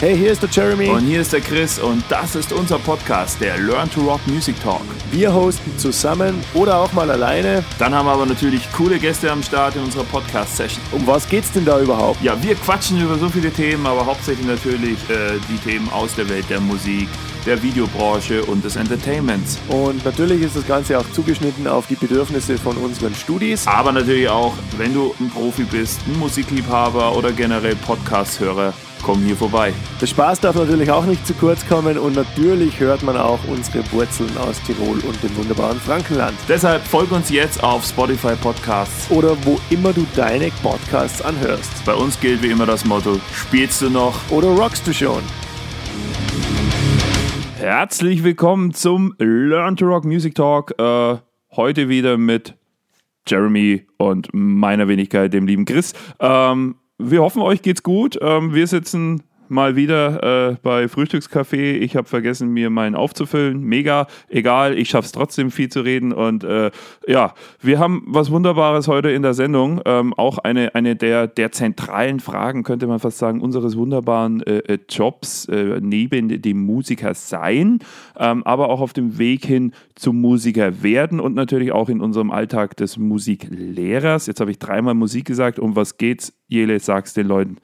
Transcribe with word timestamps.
Hey, 0.00 0.16
hier 0.16 0.30
ist 0.30 0.40
der 0.40 0.48
Jeremy. 0.48 0.90
Und 0.90 1.06
hier 1.06 1.22
ist 1.22 1.32
der 1.32 1.40
Chris 1.40 1.80
und 1.80 2.04
das 2.08 2.36
ist 2.36 2.52
unser 2.52 2.78
Podcast, 2.78 3.40
der 3.40 3.58
Learn 3.58 3.90
to 3.90 4.00
Rock 4.02 4.20
Music 4.28 4.54
Talk. 4.62 4.84
Wir 5.10 5.34
hosten 5.34 5.76
zusammen 5.76 6.40
oder 6.54 6.76
auch 6.76 6.92
mal 6.92 7.10
alleine. 7.10 7.64
Dann 7.80 7.92
haben 7.92 8.06
wir 8.06 8.12
aber 8.12 8.24
natürlich 8.24 8.70
coole 8.70 9.00
Gäste 9.00 9.28
am 9.28 9.42
Start 9.42 9.74
in 9.74 9.82
unserer 9.82 10.04
Podcast-Session. 10.04 10.80
Um 10.92 11.04
was 11.04 11.28
geht's 11.28 11.50
denn 11.50 11.64
da 11.64 11.80
überhaupt? 11.80 12.22
Ja, 12.22 12.40
wir 12.40 12.54
quatschen 12.54 13.02
über 13.02 13.18
so 13.18 13.28
viele 13.28 13.50
Themen, 13.50 13.84
aber 13.88 14.06
hauptsächlich 14.06 14.46
natürlich 14.46 14.98
äh, 15.10 15.32
die 15.48 15.58
Themen 15.68 15.90
aus 15.90 16.14
der 16.14 16.28
Welt 16.28 16.48
der 16.48 16.60
Musik, 16.60 17.08
der 17.48 17.62
Videobranche 17.62 18.44
und 18.44 18.62
des 18.62 18.76
Entertainments. 18.76 19.58
Und 19.68 20.04
natürlich 20.04 20.42
ist 20.42 20.54
das 20.54 20.66
Ganze 20.66 20.98
auch 20.98 21.10
zugeschnitten 21.12 21.66
auf 21.66 21.86
die 21.86 21.94
Bedürfnisse 21.94 22.58
von 22.58 22.76
unseren 22.76 23.14
Studis. 23.14 23.66
Aber 23.66 23.90
natürlich 23.90 24.28
auch, 24.28 24.52
wenn 24.76 24.92
du 24.92 25.14
ein 25.18 25.30
Profi 25.30 25.64
bist, 25.64 26.00
ein 26.06 26.18
Musikliebhaber 26.18 27.16
oder 27.16 27.32
generell 27.32 27.74
Podcast-Hörer, 27.74 28.74
komm 29.02 29.22
hier 29.22 29.36
vorbei. 29.36 29.72
Der 29.98 30.06
Spaß 30.06 30.40
darf 30.40 30.56
natürlich 30.56 30.90
auch 30.90 31.06
nicht 31.06 31.26
zu 31.26 31.32
kurz 31.32 31.66
kommen 31.66 31.96
und 31.96 32.16
natürlich 32.16 32.78
hört 32.80 33.02
man 33.02 33.16
auch 33.16 33.38
unsere 33.48 33.82
Wurzeln 33.92 34.36
aus 34.36 34.60
Tirol 34.66 34.98
und 34.98 35.22
dem 35.22 35.34
wunderbaren 35.36 35.80
Frankenland. 35.80 36.36
Deshalb 36.48 36.84
folg 36.84 37.10
uns 37.12 37.30
jetzt 37.30 37.62
auf 37.62 37.86
Spotify 37.86 38.34
Podcasts 38.36 39.10
oder 39.10 39.34
wo 39.44 39.58
immer 39.70 39.94
du 39.94 40.06
deine 40.14 40.50
Podcasts 40.62 41.22
anhörst. 41.22 41.82
Bei 41.86 41.94
uns 41.94 42.20
gilt 42.20 42.42
wie 42.42 42.48
immer 42.48 42.66
das 42.66 42.84
Motto: 42.84 43.18
Spielst 43.32 43.80
du 43.80 43.88
noch 43.88 44.20
oder 44.30 44.48
rockst 44.48 44.86
du 44.86 44.92
schon? 44.92 45.22
Herzlich 47.58 48.22
willkommen 48.22 48.72
zum 48.72 49.16
Learn 49.18 49.74
to 49.74 49.84
Rock 49.84 50.04
Music 50.04 50.36
Talk. 50.36 50.78
Äh, 50.78 51.16
heute 51.56 51.88
wieder 51.88 52.16
mit 52.16 52.54
Jeremy 53.26 53.84
und 53.96 54.28
meiner 54.32 54.86
Wenigkeit, 54.86 55.34
dem 55.34 55.44
lieben 55.44 55.64
Chris. 55.64 55.92
Ähm, 56.20 56.76
wir 56.98 57.20
hoffen, 57.20 57.42
euch 57.42 57.60
geht's 57.60 57.82
gut. 57.82 58.16
Ähm, 58.22 58.54
wir 58.54 58.68
sitzen 58.68 59.24
mal 59.50 59.76
wieder 59.76 60.50
äh, 60.50 60.56
bei 60.62 60.88
Frühstückscafé. 60.88 61.78
Ich 61.78 61.96
habe 61.96 62.08
vergessen, 62.08 62.50
mir 62.52 62.70
meinen 62.70 62.94
aufzufüllen. 62.94 63.60
Mega, 63.60 64.06
egal, 64.28 64.76
ich 64.76 64.90
schaff's 64.90 65.12
trotzdem 65.12 65.50
viel 65.50 65.68
zu 65.68 65.80
reden. 65.80 66.12
Und 66.12 66.44
äh, 66.44 66.70
ja, 67.06 67.34
wir 67.60 67.78
haben 67.78 68.02
was 68.06 68.30
Wunderbares 68.30 68.88
heute 68.88 69.10
in 69.10 69.22
der 69.22 69.34
Sendung. 69.34 69.80
Ähm, 69.84 70.14
auch 70.14 70.38
eine, 70.38 70.74
eine 70.74 70.96
der, 70.96 71.26
der 71.26 71.52
zentralen 71.52 72.20
Fragen, 72.20 72.62
könnte 72.62 72.86
man 72.86 72.98
fast 72.98 73.18
sagen, 73.18 73.40
unseres 73.40 73.76
wunderbaren 73.76 74.42
äh, 74.42 74.58
äh 74.58 74.78
Jobs 74.88 75.46
äh, 75.46 75.80
neben 75.80 76.40
dem 76.40 76.64
Musiker 76.64 77.14
sein, 77.14 77.80
ähm, 78.18 78.42
aber 78.44 78.68
auch 78.70 78.80
auf 78.80 78.92
dem 78.92 79.18
Weg 79.18 79.44
hin 79.44 79.72
zum 79.94 80.20
Musiker 80.20 80.82
werden 80.82 81.20
und 81.20 81.34
natürlich 81.34 81.72
auch 81.72 81.88
in 81.88 82.00
unserem 82.00 82.30
Alltag 82.30 82.76
des 82.76 82.98
Musiklehrers. 82.98 84.26
Jetzt 84.26 84.40
habe 84.40 84.50
ich 84.50 84.58
dreimal 84.58 84.94
Musik 84.94 85.24
gesagt. 85.26 85.58
Um 85.58 85.76
was 85.76 85.98
geht's? 85.98 86.32
Jele, 86.46 86.78
sag's 86.80 87.14
den 87.14 87.26
Leuten. 87.26 87.58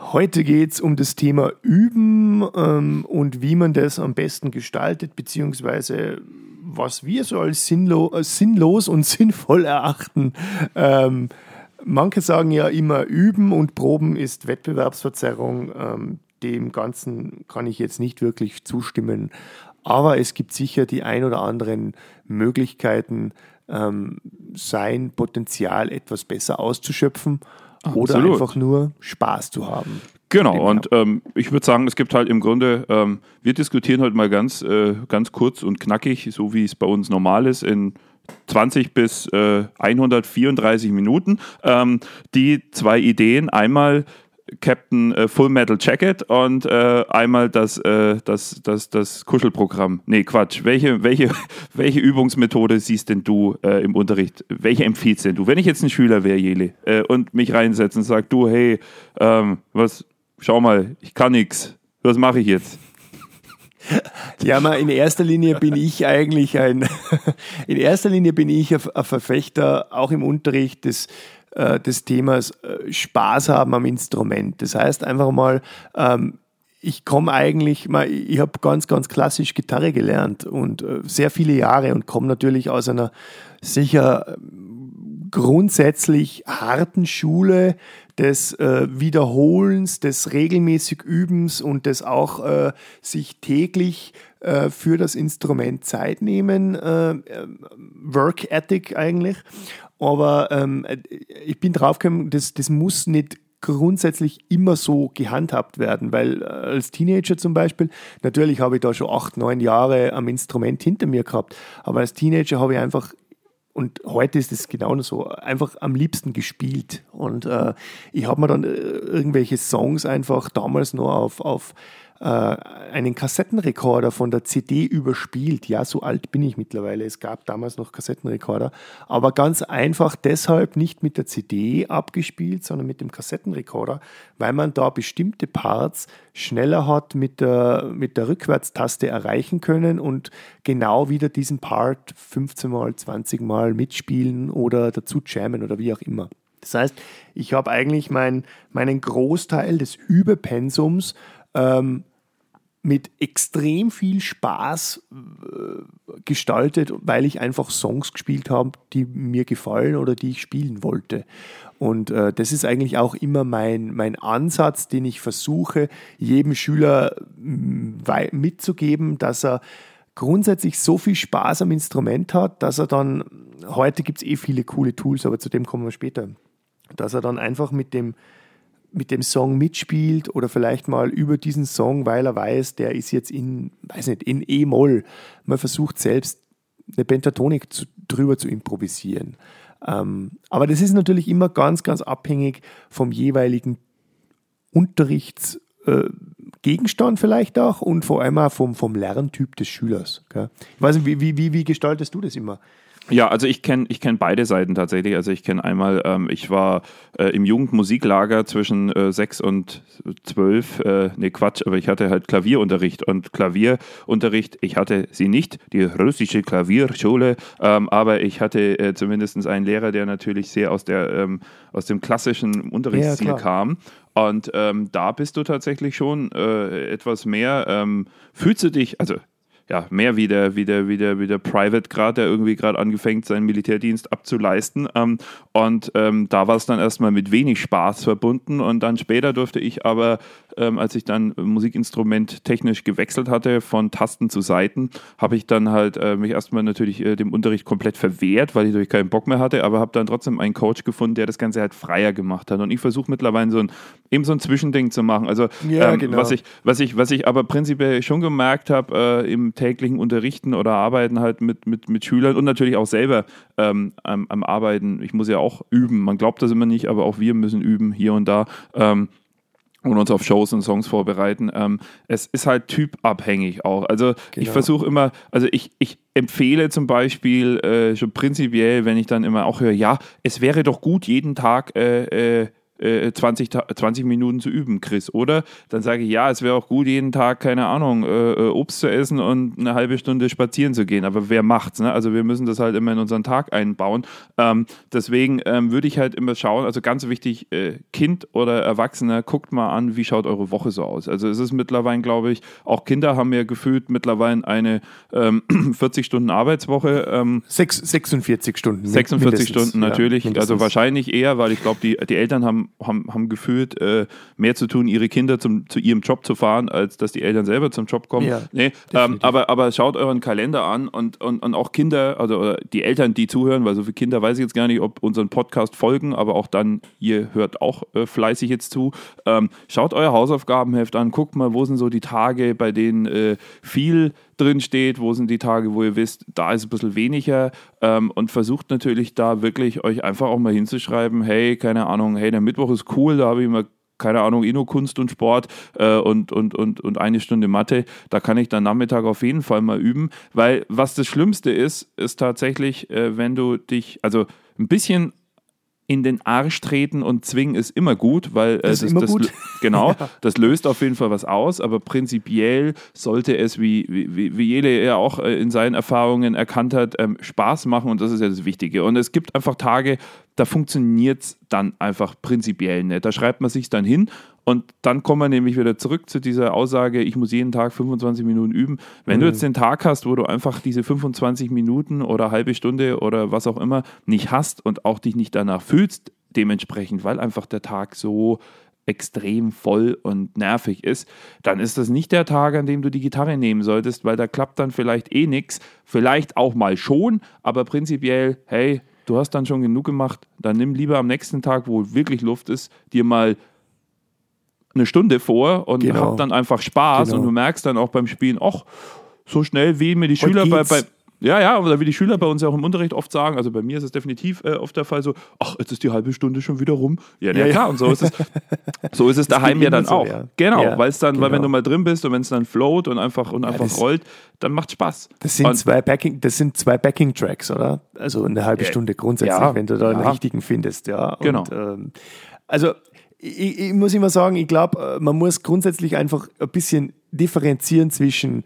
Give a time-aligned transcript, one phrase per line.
[0.00, 5.14] Heute geht es um das Thema Üben ähm, und wie man das am besten gestaltet,
[5.14, 6.22] beziehungsweise
[6.62, 10.32] was wir so als sinnlo äh, sinnlos und sinnvoll erachten.
[10.74, 11.28] Ähm,
[11.84, 15.70] manche sagen ja immer, Üben und Proben ist Wettbewerbsverzerrung.
[15.76, 19.30] Ähm, dem Ganzen kann ich jetzt nicht wirklich zustimmen.
[19.84, 21.92] Aber es gibt sicher die ein oder anderen
[22.24, 23.32] Möglichkeiten,
[23.68, 24.16] ähm,
[24.54, 27.40] sein Potenzial etwas besser auszuschöpfen
[27.94, 30.00] oder einfach nur Spaß zu haben.
[30.28, 34.14] Genau, und ähm, ich würde sagen, es gibt halt im Grunde, ähm, wir diskutieren heute
[34.14, 37.94] mal ganz, äh, ganz kurz und knackig, so wie es bei uns normal ist, in
[38.46, 41.40] 20 bis äh, 134 Minuten.
[41.64, 41.98] Ähm,
[42.34, 43.48] die zwei Ideen.
[43.48, 44.04] Einmal
[44.60, 50.02] Captain äh, Full Metal Jacket und äh, einmal das, äh, das, das, das Kuschelprogramm.
[50.06, 50.64] Nee, Quatsch.
[50.64, 51.30] Welche, welche,
[51.74, 54.44] welche Übungsmethode siehst denn du äh, im Unterricht?
[54.48, 55.46] Welche empfiehlst denn du?
[55.46, 58.80] Wenn ich jetzt ein Schüler wäre, Jele, äh, und mich reinsetze und sage, du, hey,
[59.18, 60.04] ähm, was,
[60.38, 61.76] schau mal, ich kann nichts.
[62.02, 62.78] Was mache ich jetzt?
[64.42, 66.88] Ja, mal in erster Linie bin ich eigentlich ein,
[67.66, 71.08] in erster Linie bin ich ein Verfechter, auch im Unterricht des
[71.52, 74.60] äh, des Themas äh, Spaß haben am Instrument.
[74.62, 75.62] Das heißt einfach mal,
[75.94, 76.38] ähm,
[76.82, 81.92] ich komme eigentlich, ich habe ganz, ganz klassisch Gitarre gelernt und äh, sehr viele Jahre
[81.92, 83.12] und komme natürlich aus einer
[83.60, 84.36] sicher
[85.30, 87.76] grundsätzlich harten Schule
[88.18, 95.14] des äh, Wiederholens, des regelmäßig Übens und des auch äh, sich täglich äh, für das
[95.14, 99.36] Instrument Zeit nehmen, Work Ethic eigentlich.
[99.98, 100.86] Aber ähm,
[101.44, 106.90] ich bin draufgekommen, das, das muss nicht grundsätzlich immer so gehandhabt werden, weil äh, als
[106.90, 107.90] Teenager zum Beispiel,
[108.22, 112.14] natürlich habe ich da schon acht, neun Jahre am Instrument hinter mir gehabt, aber als
[112.14, 113.12] Teenager habe ich einfach
[113.72, 117.04] und heute ist es genau so, einfach am liebsten gespielt.
[117.12, 117.74] Und äh,
[118.12, 121.74] ich habe mir dann äh, irgendwelche Songs einfach damals nur auf, auf
[122.20, 125.66] äh, einen Kassettenrekorder von der CD überspielt.
[125.68, 127.04] Ja, so alt bin ich mittlerweile.
[127.04, 128.72] Es gab damals noch Kassettenrekorder.
[129.08, 134.00] Aber ganz einfach deshalb nicht mit der CD abgespielt, sondern mit dem Kassettenrekorder,
[134.36, 140.30] weil man da bestimmte Parts schneller hat mit der, mit der Rückwärtstaste erreichen können und
[140.62, 146.02] genau wieder diesen Part 15 mal, 20 mal mitspielen oder dazu jammen oder wie auch
[146.02, 146.28] immer.
[146.60, 146.94] Das heißt,
[147.34, 151.14] ich habe eigentlich mein, meinen Großteil des Überpensums
[151.54, 152.04] ähm,
[152.82, 159.96] mit extrem viel Spaß äh, gestaltet, weil ich einfach Songs gespielt habe, die mir gefallen
[159.96, 161.26] oder die ich spielen wollte.
[161.78, 167.16] Und äh, das ist eigentlich auch immer mein, mein Ansatz, den ich versuche, jedem Schüler
[167.36, 167.98] mm,
[168.32, 169.60] mitzugeben, dass er
[170.14, 173.24] grundsätzlich so viel Spaß am Instrument hat, dass er dann,
[173.66, 176.28] heute gibt es eh viele coole Tools, aber zu dem kommen wir später,
[176.96, 178.14] dass er dann einfach mit dem,
[178.92, 183.10] mit dem Song mitspielt oder vielleicht mal über diesen Song, weil er weiß, der ist
[183.10, 185.04] jetzt in, weiß nicht, in E-Moll.
[185.44, 186.40] Man versucht selbst
[186.96, 189.36] eine Pentatonik zu, drüber zu improvisieren.
[189.86, 192.60] Ähm, aber das ist natürlich immer ganz, ganz abhängig
[192.90, 193.78] vom jeweiligen
[194.72, 200.24] Unterrichtsgegenstand äh, vielleicht auch und vor allem auch vom, vom Lerntyp des Schülers.
[200.28, 200.50] Gell?
[200.76, 202.60] Ich weiß nicht, wie, wie, wie gestaltest du das immer?
[203.08, 205.16] Ja, also ich kenne ich kenn beide Seiten tatsächlich.
[205.16, 206.82] Also ich kenne einmal, ähm, ich war
[207.18, 209.82] äh, im Jugendmusiklager zwischen äh, sechs und
[210.22, 215.58] zwölf, äh, nee Quatsch, aber ich hatte halt Klavierunterricht und Klavierunterricht, ich hatte sie nicht,
[215.72, 220.84] die russische Klavierschule, ähm, aber ich hatte äh, zumindest einen Lehrer, der natürlich sehr aus,
[220.84, 221.40] der, ähm,
[221.72, 223.78] aus dem klassischen Unterrichtsstil ja, kam.
[224.12, 229.16] Und ähm, da bist du tatsächlich schon äh, etwas mehr, ähm, fühlst du dich, also
[229.70, 232.76] ja, mehr wie der, wie der, wie der, wie der Private gerade, der irgendwie gerade
[232.76, 234.88] angefangen seinen Militärdienst abzuleisten.
[234.96, 235.18] Ähm,
[235.52, 238.60] und ähm, da war es dann erstmal mit wenig Spaß verbunden.
[238.60, 240.18] Und dann später durfte ich aber,
[240.56, 245.68] ähm, als ich dann Musikinstrument technisch gewechselt hatte, von Tasten zu Saiten, habe ich dann
[245.68, 249.28] halt äh, mich erstmal natürlich äh, dem Unterricht komplett verwehrt, weil ich natürlich keinen Bock
[249.28, 252.50] mehr hatte, aber habe dann trotzdem einen Coach gefunden, der das Ganze halt freier gemacht
[252.50, 252.58] hat.
[252.58, 253.70] Und ich versuche mittlerweile so ein,
[254.10, 255.28] eben so ein Zwischending zu machen.
[255.28, 256.16] Also ja, ähm, genau.
[256.16, 260.54] was, ich, was, ich, was ich aber prinzipiell schon gemerkt habe äh, im täglichen Unterrichten
[260.54, 263.26] oder Arbeiten halt mit, mit, mit Schülern und natürlich auch selber
[263.58, 265.02] ähm, am, am, Arbeiten.
[265.02, 266.00] Ich muss ja auch üben.
[266.00, 268.46] Man glaubt das immer nicht, aber auch wir müssen üben hier und da.
[268.74, 269.08] Ähm,
[269.82, 271.50] und uns auf Shows und Songs vorbereiten.
[271.54, 273.84] Ähm, es ist halt typabhängig auch.
[273.84, 274.42] Also genau.
[274.42, 279.24] ich versuche immer, also ich, ich empfehle zum Beispiel äh, schon prinzipiell, wenn ich dann
[279.24, 284.04] immer auch höre, ja, es wäre doch gut, jeden Tag äh, äh, 20, äh, 20
[284.04, 285.44] Minuten zu üben, Chris, oder?
[285.68, 288.80] Dann sage ich, ja, es wäre auch gut, jeden Tag, keine Ahnung, äh, äh, Obst
[288.80, 291.04] zu essen und eine halbe Stunde spazieren zu gehen.
[291.04, 291.80] Aber wer macht's?
[291.80, 291.92] Ne?
[291.92, 294.06] Also wir müssen das halt immer in unseren Tag einbauen.
[294.38, 299.22] Ähm, deswegen ähm, würde ich halt immer schauen, also ganz wichtig, äh, Kind oder Erwachsener,
[299.22, 301.08] guckt mal an, wie schaut eure Woche so aus.
[301.08, 304.80] Also es ist mittlerweile, glaube ich, auch Kinder haben ja gefühlt mittlerweile eine
[305.12, 305.42] ähm,
[305.72, 307.08] 40 Stunden Arbeitswoche.
[307.10, 308.86] Ähm, 6, 46 Stunden.
[308.86, 310.24] 46 Stunden natürlich.
[310.24, 314.06] Ja, also wahrscheinlich eher, weil ich glaube, die, die Eltern haben haben, haben gefühlt äh,
[314.36, 317.44] mehr zu tun, ihre Kinder zum, zu ihrem Job zu fahren, als dass die Eltern
[317.44, 318.26] selber zum Job kommen.
[318.26, 322.54] Ja, nee, ähm, aber, aber schaut euren Kalender an und, und, und auch Kinder, also
[322.72, 325.28] die Eltern, die zuhören, weil so viele Kinder weiß ich jetzt gar nicht, ob unseren
[325.28, 328.92] Podcast folgen, aber auch dann, ihr hört auch äh, fleißig jetzt zu.
[329.26, 333.36] Ähm, schaut euer Hausaufgabenheft an, guckt mal, wo sind so die Tage, bei denen äh,
[333.62, 337.52] viel drin steht, wo sind die Tage, wo ihr wisst, da ist ein bisschen weniger
[337.80, 342.30] ähm, und versucht natürlich da wirklich euch einfach auch mal hinzuschreiben, hey, keine Ahnung, hey,
[342.30, 343.66] der Mittwoch ist cool, da habe ich mal
[344.00, 345.46] keine Ahnung, Inno Kunst und Sport
[345.78, 349.42] äh, und, und, und, und eine Stunde Mathe, da kann ich dann Nachmittag auf jeden
[349.42, 354.26] Fall mal üben, weil was das Schlimmste ist, ist tatsächlich, äh, wenn du dich, also
[354.58, 355.12] ein bisschen
[355.90, 359.32] in den Arsch treten und zwingen ist immer gut, weil äh, das, das, das gut.
[359.60, 360.08] genau, ja.
[360.20, 364.84] das löst auf jeden Fall was aus, aber prinzipiell sollte es, wie, wie, wie Jele
[364.84, 368.28] ja auch äh, in seinen Erfahrungen erkannt hat, ähm, Spaß machen und das ist ja
[368.28, 368.84] das Wichtige.
[368.84, 369.98] Und es gibt einfach Tage,
[370.36, 373.04] da funktioniert es dann einfach prinzipiell nicht.
[373.04, 374.10] Da schreibt man sich dann hin
[374.44, 378.24] und dann kommen wir nämlich wieder zurück zu dieser Aussage, ich muss jeden Tag 25
[378.24, 378.78] Minuten üben.
[379.04, 379.20] Wenn mhm.
[379.20, 383.30] du jetzt den Tag hast, wo du einfach diese 25 Minuten oder halbe Stunde oder
[383.32, 387.62] was auch immer nicht hast und auch dich nicht danach fühlst, dementsprechend, weil einfach der
[387.62, 388.38] Tag so
[388.86, 391.08] extrem voll und nervig ist,
[391.42, 394.26] dann ist das nicht der Tag, an dem du die Gitarre nehmen solltest, weil da
[394.26, 395.60] klappt dann vielleicht eh nichts.
[395.84, 400.74] Vielleicht auch mal schon, aber prinzipiell, hey, du hast dann schon genug gemacht, dann nimm
[400.74, 403.36] lieber am nächsten Tag, wo wirklich Luft ist, dir mal
[404.74, 406.00] eine Stunde vor und genau.
[406.00, 407.20] hab dann einfach Spaß genau.
[407.20, 408.64] und du merkst dann auch beim Spielen, ach,
[409.26, 410.82] so schnell wie mir die Schüler bei, bei
[411.20, 413.50] ja, ja, oder wie die Schüler bei uns ja auch im Unterricht oft sagen, also
[413.50, 416.12] bei mir ist es definitiv äh, oft der Fall so, ach, jetzt ist die halbe
[416.12, 416.98] Stunde schon wieder rum.
[417.20, 418.10] Ja, ja, ja klar, und so ist es,
[418.92, 420.06] so ist es daheim ja dann so, auch.
[420.06, 420.24] Ja.
[420.36, 421.26] Genau, ja, weil es dann, genau.
[421.26, 421.48] weil wenn genau.
[421.48, 424.02] du mal drin bist und wenn es dann float und einfach und einfach rollt,
[424.38, 425.10] dann macht Spaß.
[425.20, 427.82] Das sind und, zwei Backing, das sind zwei Backing-Tracks, oder?
[427.98, 431.14] Also eine halbe Stunde grundsätzlich, wenn du da einen richtigen findest, ja.
[431.14, 431.44] Und, genau.
[431.52, 431.92] Ähm,
[432.48, 432.72] also
[433.18, 437.90] ich, ich, muss immer sagen, ich glaube, äh, man muss grundsätzlich einfach ein bisschen differenzieren
[437.90, 438.44] zwischen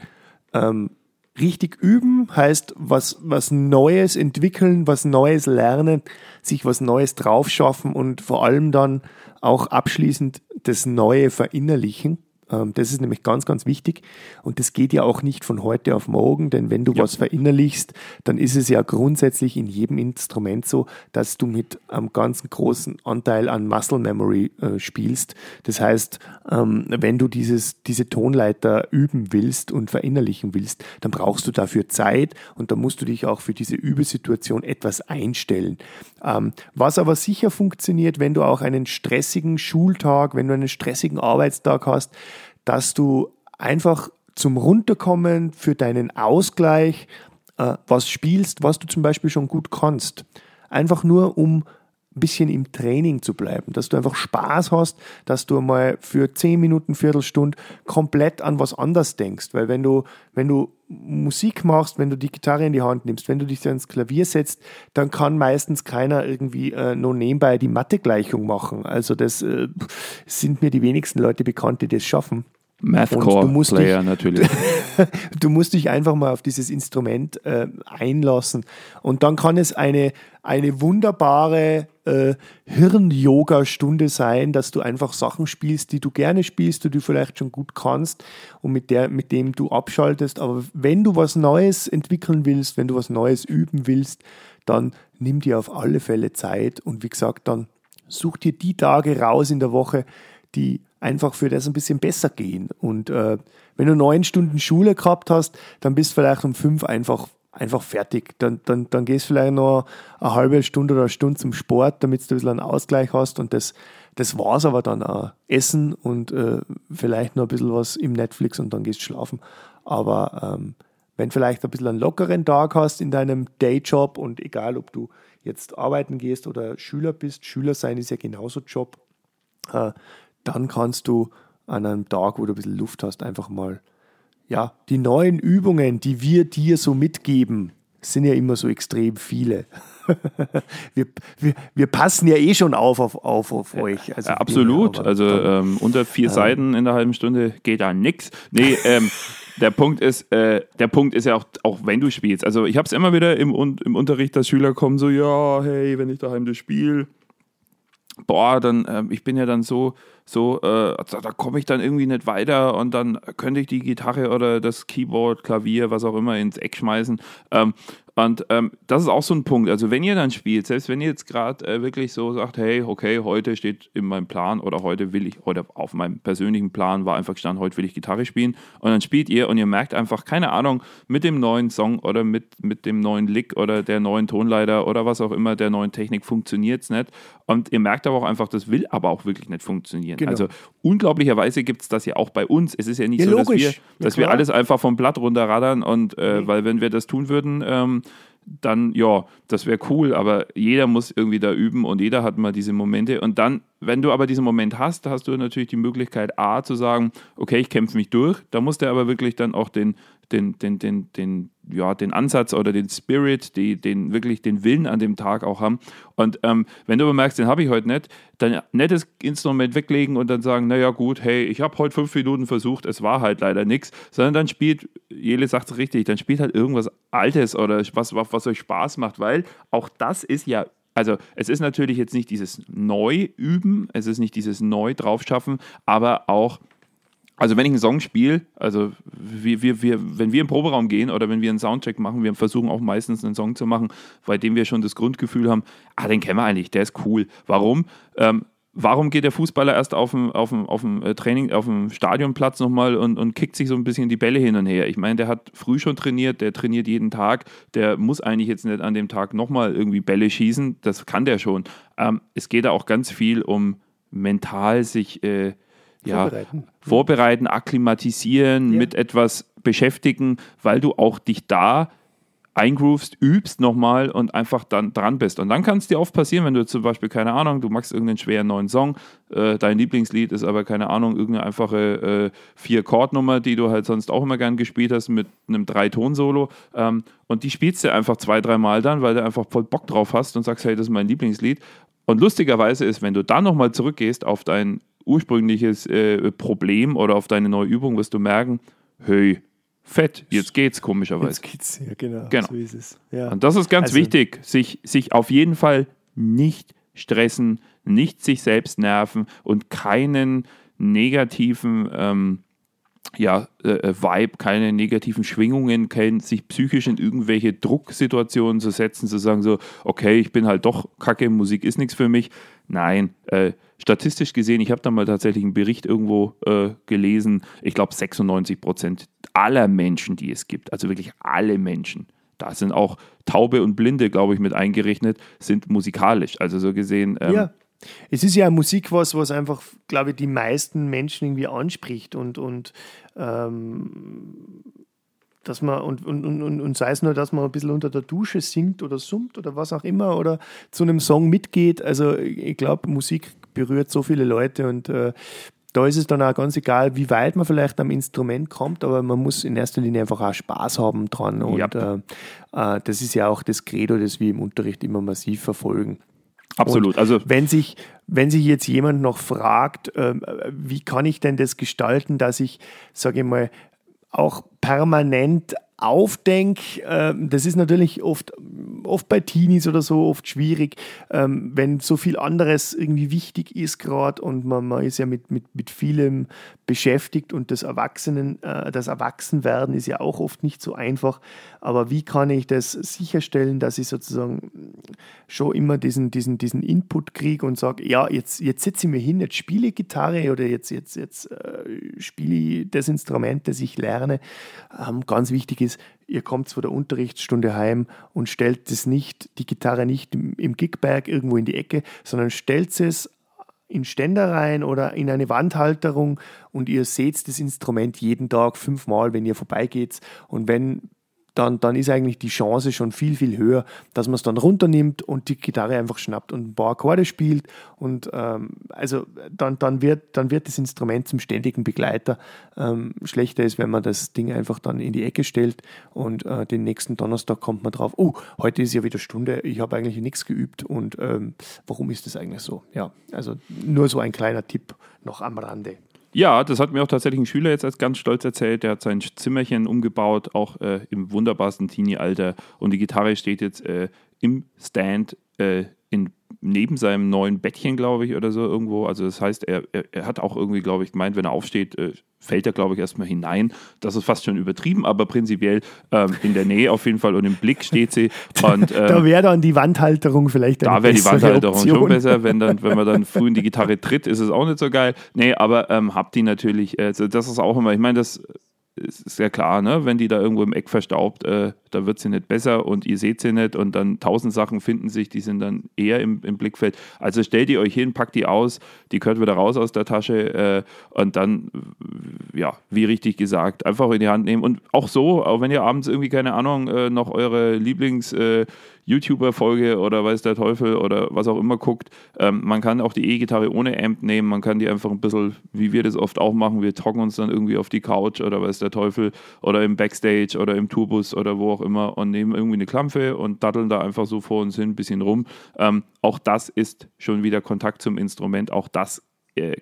[0.53, 0.91] ähm,
[1.39, 6.03] richtig üben, heißt was, was Neues entwickeln, was Neues lernen,
[6.43, 9.03] sich was Neues draufschaffen und vor allem dann
[9.41, 12.24] auch abschließend das Neue verinnerlichen.
[12.51, 14.03] Ähm, das ist nämlich ganz, ganz wichtig.
[14.43, 17.03] Und das geht ja auch nicht von heute auf morgen, denn wenn du ja.
[17.03, 17.93] was verinnerlichst,
[18.25, 22.99] dann ist es ja grundsätzlich in jedem Instrument so, dass du mit einem ganz großen
[23.05, 25.35] Anteil an Muscle Memory äh, spielst.
[25.65, 26.19] Das heißt,
[26.51, 31.89] ähm, wenn du dieses, diese Tonleiter üben willst und verinnerlichen willst, dann brauchst du dafür
[31.89, 35.79] Zeit und da musst du dich auch für diese Übesituation etwas einstellen.
[36.23, 41.19] Ähm, was aber sicher funktioniert, wenn du auch einen stressigen Schultag, wenn du einen stressigen
[41.19, 42.13] Arbeitstag hast,
[42.65, 47.07] dass du einfach zum Runterkommen für deinen Ausgleich
[47.57, 50.25] äh, was spielst, was du zum Beispiel schon gut kannst.
[50.71, 51.65] Einfach nur, um
[52.17, 56.33] ein bisschen im Training zu bleiben, dass du einfach Spaß hast, dass du mal für
[56.33, 59.49] zehn Minuten, Viertelstunde komplett an was anderes denkst.
[59.53, 63.29] Weil wenn du, wenn du Musik machst, wenn du die Gitarre in die Hand nimmst,
[63.29, 67.69] wenn du dich ans Klavier setzt, dann kann meistens keiner irgendwie äh, nur nebenbei die
[67.69, 68.87] Mathegleichung machen.
[68.87, 69.69] Also das äh,
[70.27, 72.45] sind mir die wenigsten Leute bekannt, die das schaffen.
[72.85, 74.49] Mathcore-Player natürlich.
[75.41, 78.65] du musst dich einfach mal auf dieses Instrument äh, einlassen.
[79.03, 80.13] Und dann kann es eine,
[80.43, 82.35] eine wunderbare äh,
[82.67, 87.51] Hirn-Yoga-Stunde sein, dass du einfach Sachen spielst, die du gerne spielst, die du vielleicht schon
[87.51, 88.25] gut kannst
[88.61, 90.39] und mit, der, mit dem du abschaltest.
[90.39, 94.23] Aber wenn du was Neues entwickeln willst, wenn du was Neues üben willst,
[94.67, 97.69] dann nimm dir auf alle Fälle Zeit und wie gesagt, dann
[98.09, 100.05] such dir die Tage raus in der Woche,
[100.55, 102.69] die einfach für das ein bisschen besser gehen.
[102.81, 103.37] Und äh,
[103.77, 107.83] wenn du neun Stunden Schule gehabt hast, dann bist du vielleicht um fünf einfach, einfach
[107.83, 108.35] fertig.
[108.39, 109.85] Dann, dann, dann gehst du vielleicht noch
[110.21, 113.39] eine halbe Stunde oder eine Stunde zum Sport, damit du ein bisschen einen Ausgleich hast.
[113.39, 113.75] Und das,
[114.15, 115.33] das es aber dann auch.
[115.47, 119.41] Essen und äh, vielleicht noch ein bisschen was im Netflix und dann gehst du schlafen.
[119.85, 120.75] Aber ähm,
[121.17, 125.11] wenn vielleicht ein bisschen einen lockeren Tag hast in deinem Dayjob und egal, ob du
[125.43, 128.97] jetzt arbeiten gehst oder Schüler bist, Schüler sein ist ja genauso Job,
[129.73, 129.93] äh,
[130.45, 131.31] dann kannst du
[131.67, 133.81] an einem Tag, wo du ein bisschen Luft hast, einfach mal,
[134.49, 137.73] ja, die neuen Übungen, die wir dir so mitgeben,
[138.03, 139.67] sind ja immer so extrem viele.
[140.95, 141.07] wir,
[141.39, 144.15] wir, wir passen ja eh schon auf auf, auf, auf euch.
[144.15, 144.99] Also absolut.
[144.99, 148.31] also ähm, unter vier ähm, Seiten in der halben Stunde geht da nichts.
[148.51, 149.11] Nee, ähm,
[149.61, 152.45] der Punkt ist, äh, der Punkt ist ja auch, auch wenn du spielst.
[152.45, 155.99] Also ich habe es immer wieder im, im Unterricht, dass Schüler kommen so, ja, hey,
[155.99, 157.07] wenn ich daheim das spiele,
[158.27, 159.95] boah, dann, äh, ich bin ja dann so,
[160.25, 164.31] so, äh, da, komme ich dann irgendwie nicht weiter und dann könnte ich die Gitarre
[164.31, 167.21] oder das Keyboard, Klavier, was auch immer ins Eck schmeißen.
[167.51, 167.75] Ähm,
[168.17, 169.69] und ähm, das ist auch so ein Punkt.
[169.69, 172.81] Also wenn ihr dann spielt, selbst wenn ihr jetzt gerade äh, wirklich so sagt, hey,
[172.83, 177.07] okay, heute steht in meinem Plan oder heute will ich, oder auf meinem persönlichen Plan
[177.07, 178.57] war einfach gestanden, heute will ich Gitarre spielen.
[178.79, 182.23] Und dann spielt ihr und ihr merkt einfach, keine Ahnung, mit dem neuen Song oder
[182.23, 185.91] mit, mit dem neuen Lick oder der neuen Tonleiter oder was auch immer, der neuen
[185.91, 187.11] Technik funktioniert es nicht.
[187.47, 190.19] Und ihr merkt aber auch einfach, das will aber auch wirklich nicht funktionieren.
[190.19, 190.31] Genau.
[190.31, 190.47] Also
[190.83, 192.77] unglaublicherweise gibt es das ja auch bei uns.
[192.77, 195.19] Es ist ja nicht ja, so, dass, wir, dass ja, wir alles einfach vom Blatt
[195.19, 196.47] runterradern und äh, mhm.
[196.47, 198.03] weil wenn wir das tun würden, ähm,
[198.47, 202.53] dann ja, das wäre cool, aber jeder muss irgendwie da üben und jeder hat mal
[202.53, 203.21] diese Momente.
[203.21, 206.75] Und dann, wenn du aber diesen Moment hast, hast du natürlich die Möglichkeit, A, zu
[206.75, 208.39] sagen, okay, ich kämpfe mich durch.
[208.51, 209.97] Da musst du aber wirklich dann auch den,
[210.33, 214.87] den, den, den, den, ja, den Ansatz oder den Spirit, die, den wirklich den Willen
[214.87, 215.79] an dem Tag auch haben.
[216.15, 220.17] Und ähm, wenn du aber merkst, den habe ich heute nicht, dann nettes Instrument weglegen
[220.17, 223.41] und dann sagen, naja gut, hey, ich habe heute fünf Minuten versucht, es war halt
[223.41, 227.83] leider nichts, sondern dann spielt, Jele sagt es richtig, dann spielt halt irgendwas Altes oder
[227.95, 232.15] was, was, euch Spaß macht, weil auch das ist ja also es ist natürlich jetzt
[232.15, 236.61] nicht dieses Neu-Üben, es ist nicht dieses Neu draufschaffen, aber auch
[237.37, 241.11] also wenn ich einen Song spiele, also wir, wir, wir, wenn wir im Proberaum gehen
[241.11, 243.89] oder wenn wir einen Soundcheck machen, wir versuchen auch meistens einen Song zu machen,
[244.25, 245.65] bei dem wir schon das Grundgefühl haben,
[245.97, 247.27] ah, den kennen wir eigentlich, der ist cool.
[247.47, 247.87] Warum?
[248.17, 251.65] Ähm, warum geht der Fußballer erst auf dem, auf dem, auf dem äh, Training, auf
[251.65, 254.89] dem Stadionplatz nochmal und, und kickt sich so ein bisschen die Bälle hin und her?
[254.89, 258.65] Ich meine, der hat früh schon trainiert, der trainiert jeden Tag, der muss eigentlich jetzt
[258.65, 261.65] nicht an dem Tag nochmal irgendwie Bälle schießen, das kann der schon.
[261.97, 263.77] Ähm, es geht da auch ganz viel um
[264.11, 265.55] mental sich äh,
[266.07, 266.65] ja, vorbereiten.
[266.81, 268.79] vorbereiten, akklimatisieren, ja.
[268.79, 271.91] mit etwas beschäftigen, weil du auch dich da
[272.55, 275.41] eingroovst, übst nochmal und einfach dann dran bist.
[275.41, 277.93] Und dann kann es dir oft passieren, wenn du zum Beispiel, keine Ahnung, du machst
[277.93, 278.97] irgendeinen schweren neuen Song,
[279.31, 284.11] äh, dein Lieblingslied ist aber, keine Ahnung, irgendeine einfache äh, Vier-Chord-Nummer, die du halt sonst
[284.11, 286.49] auch immer gern gespielt hast mit einem Drei-Ton-Solo.
[286.75, 290.13] Ähm, und die spielst du einfach zwei, dreimal dann, weil du einfach voll Bock drauf
[290.13, 291.61] hast und sagst, hey, das ist mein Lieblingslied.
[292.07, 297.29] Und lustigerweise ist, wenn du dann nochmal zurückgehst auf dein ursprüngliches äh, Problem oder auf
[297.29, 298.61] deine neue Übung, wirst du merken,
[298.99, 299.41] hey,
[299.83, 301.29] fett, jetzt geht's komischerweise.
[301.29, 302.47] Jetzt geht's, ja genau, genau.
[302.49, 302.99] so ist es.
[303.11, 303.31] Ja.
[303.31, 308.43] Und das ist ganz also, wichtig, sich, sich auf jeden Fall nicht stressen, nicht sich
[308.43, 310.47] selbst nerven und keinen
[310.79, 312.44] negativen ähm,
[313.17, 319.07] ja, äh, äh, Vibe, keine negativen Schwingungen, kein sich psychisch in irgendwelche Drucksituationen zu setzen,
[319.07, 322.31] zu sagen so, okay, ich bin halt doch kacke, Musik ist nichts für mich.
[322.67, 327.75] Nein, äh, statistisch gesehen, ich habe da mal tatsächlich einen Bericht irgendwo äh, gelesen, ich
[327.75, 332.07] glaube 96 Prozent aller Menschen, die es gibt, also wirklich alle Menschen,
[332.39, 336.41] da sind auch Taube und Blinde, glaube ich, mit eingerechnet, sind musikalisch.
[336.41, 337.17] Also so gesehen.
[337.21, 337.51] Ähm, ja.
[338.11, 342.39] Es ist ja Musik was, was einfach, glaube ich, die meisten Menschen irgendwie anspricht und,
[342.39, 342.73] und
[343.17, 344.63] ähm,
[345.45, 348.03] dass man, und, und, und, und sei es nur, dass man ein bisschen unter der
[348.03, 350.39] Dusche singt oder summt oder was auch immer oder
[350.71, 351.83] zu einem Song mitgeht.
[351.83, 355.13] Also ich glaube, Musik berührt so viele Leute und äh,
[355.75, 359.03] da ist es dann auch ganz egal, wie weit man vielleicht am Instrument kommt, aber
[359.03, 361.43] man muss in erster Linie einfach auch Spaß haben dran.
[361.43, 361.67] Und ja.
[361.67, 365.99] äh, äh, das ist ja auch das Credo, das wir im Unterricht immer massiv verfolgen.
[366.57, 366.95] Absolut.
[366.95, 370.15] Und also wenn sich, wenn sich jetzt jemand noch fragt, äh,
[370.51, 372.61] wie kann ich denn das gestalten, dass ich,
[372.93, 373.51] sage ich mal,
[374.11, 378.33] auch permanent aufdenke, äh, das ist natürlich oft,
[378.85, 380.77] oft bei Teenies oder so oft schwierig,
[381.11, 385.31] ähm, wenn so viel anderes irgendwie wichtig ist gerade und man, man ist ja mit,
[385.31, 386.29] mit, mit vielem
[386.67, 391.21] beschäftigt und das Erwachsenen, äh, das Erwachsenwerden ist ja auch oft nicht so einfach.
[391.61, 394.53] Aber wie kann ich das sicherstellen, dass ich sozusagen
[395.27, 398.99] schon immer diesen, diesen, diesen Input kriege und sage, ja, jetzt, jetzt setze ich mir
[398.99, 401.65] hin, jetzt spiele Gitarre oder jetzt, jetzt, jetzt äh,
[401.99, 404.21] spiele ich das Instrument, das ich lerne.
[404.79, 409.47] Ähm, ganz wichtig ist, ihr kommt von der Unterrichtsstunde heim und stellt es nicht, die
[409.47, 413.11] Gitarre nicht im, im Gigberg irgendwo in die Ecke, sondern stellt es
[413.69, 416.21] in Ständer rein oder in eine Wandhalterung
[416.53, 420.01] und ihr seht das Instrument jeden Tag fünfmal, wenn ihr vorbeigeht.
[420.29, 420.83] Und wenn
[421.35, 425.03] dann, dann ist eigentlich die Chance schon viel, viel höher, dass man es dann runternimmt
[425.03, 427.47] und die Gitarre einfach schnappt und ein paar Akkorde spielt.
[427.77, 432.19] Und ähm, also dann, dann, wird, dann wird das Instrument zum ständigen Begleiter.
[432.57, 435.63] Ähm, schlechter ist, wenn man das Ding einfach dann in die Ecke stellt
[435.93, 439.61] und äh, den nächsten Donnerstag kommt man drauf, oh, heute ist ja wieder Stunde, ich
[439.61, 441.35] habe eigentlich nichts geübt und ähm,
[441.67, 442.63] warum ist das eigentlich so?
[442.73, 445.77] Ja, also nur so ein kleiner Tipp noch am Rande.
[446.15, 448.63] Ja, das hat mir auch tatsächlich ein Schüler jetzt als ganz stolz erzählt.
[448.63, 452.37] Der hat sein Zimmerchen umgebaut, auch äh, im wunderbarsten Teenie-Alter.
[452.61, 453.89] Und die Gitarre steht jetzt äh,
[454.21, 455.65] im Stand äh,
[456.45, 458.87] neben seinem neuen Bettchen, glaube ich, oder so irgendwo.
[458.87, 461.79] Also das heißt, er, er, er hat auch irgendwie, glaube ich, gemeint, wenn er aufsteht,
[461.79, 463.53] äh, fällt er, glaube ich, erstmal hinein.
[463.81, 465.61] Das ist fast schon übertrieben, aber prinzipiell
[465.91, 468.11] ähm, in der Nähe auf jeden Fall und im Blick steht sie.
[468.43, 471.79] Und, ähm, da wäre dann die Wandhalterung vielleicht eine Da wäre die Wandhalterung Option.
[471.79, 472.23] schon besser.
[472.23, 474.69] Wenn, dann, wenn man dann früh in die Gitarre tritt, ist es auch nicht so
[474.69, 474.95] geil.
[475.15, 478.23] Nee, aber ähm, habt die natürlich, äh, das ist auch immer, ich meine, das
[478.77, 479.85] ist ja klar, ne?
[479.85, 482.99] wenn die da irgendwo im Eck verstaubt, äh, da wird sie nicht besser und ihr
[482.99, 486.37] seht sie nicht und dann tausend Sachen finden sich, die sind dann eher im, im
[486.37, 486.77] Blickfeld.
[486.99, 488.59] Also stellt die euch hin, packt die aus,
[488.91, 491.51] die gehört wieder raus aus der Tasche äh, und dann,
[492.35, 495.63] ja, wie richtig gesagt, einfach in die Hand nehmen und auch so, auch wenn ihr
[495.63, 498.47] abends irgendwie, keine Ahnung, äh, noch eure Lieblings- äh,
[498.87, 501.91] YouTuber-Folge oder weiß der Teufel oder was auch immer guckt.
[502.19, 505.37] Ähm, man kann auch die E-Gitarre ohne Amp nehmen, man kann die einfach ein bisschen,
[505.53, 508.41] wie wir das oft auch machen, wir trocken uns dann irgendwie auf die Couch oder
[508.41, 512.35] weiß der Teufel oder im Backstage oder im Tourbus oder wo auch immer und nehmen
[512.35, 515.27] irgendwie eine Klampfe und daddeln da einfach so vor uns hin ein bisschen rum.
[515.59, 519.03] Ähm, auch das ist schon wieder Kontakt zum Instrument, auch das
[519.37, 519.57] äh,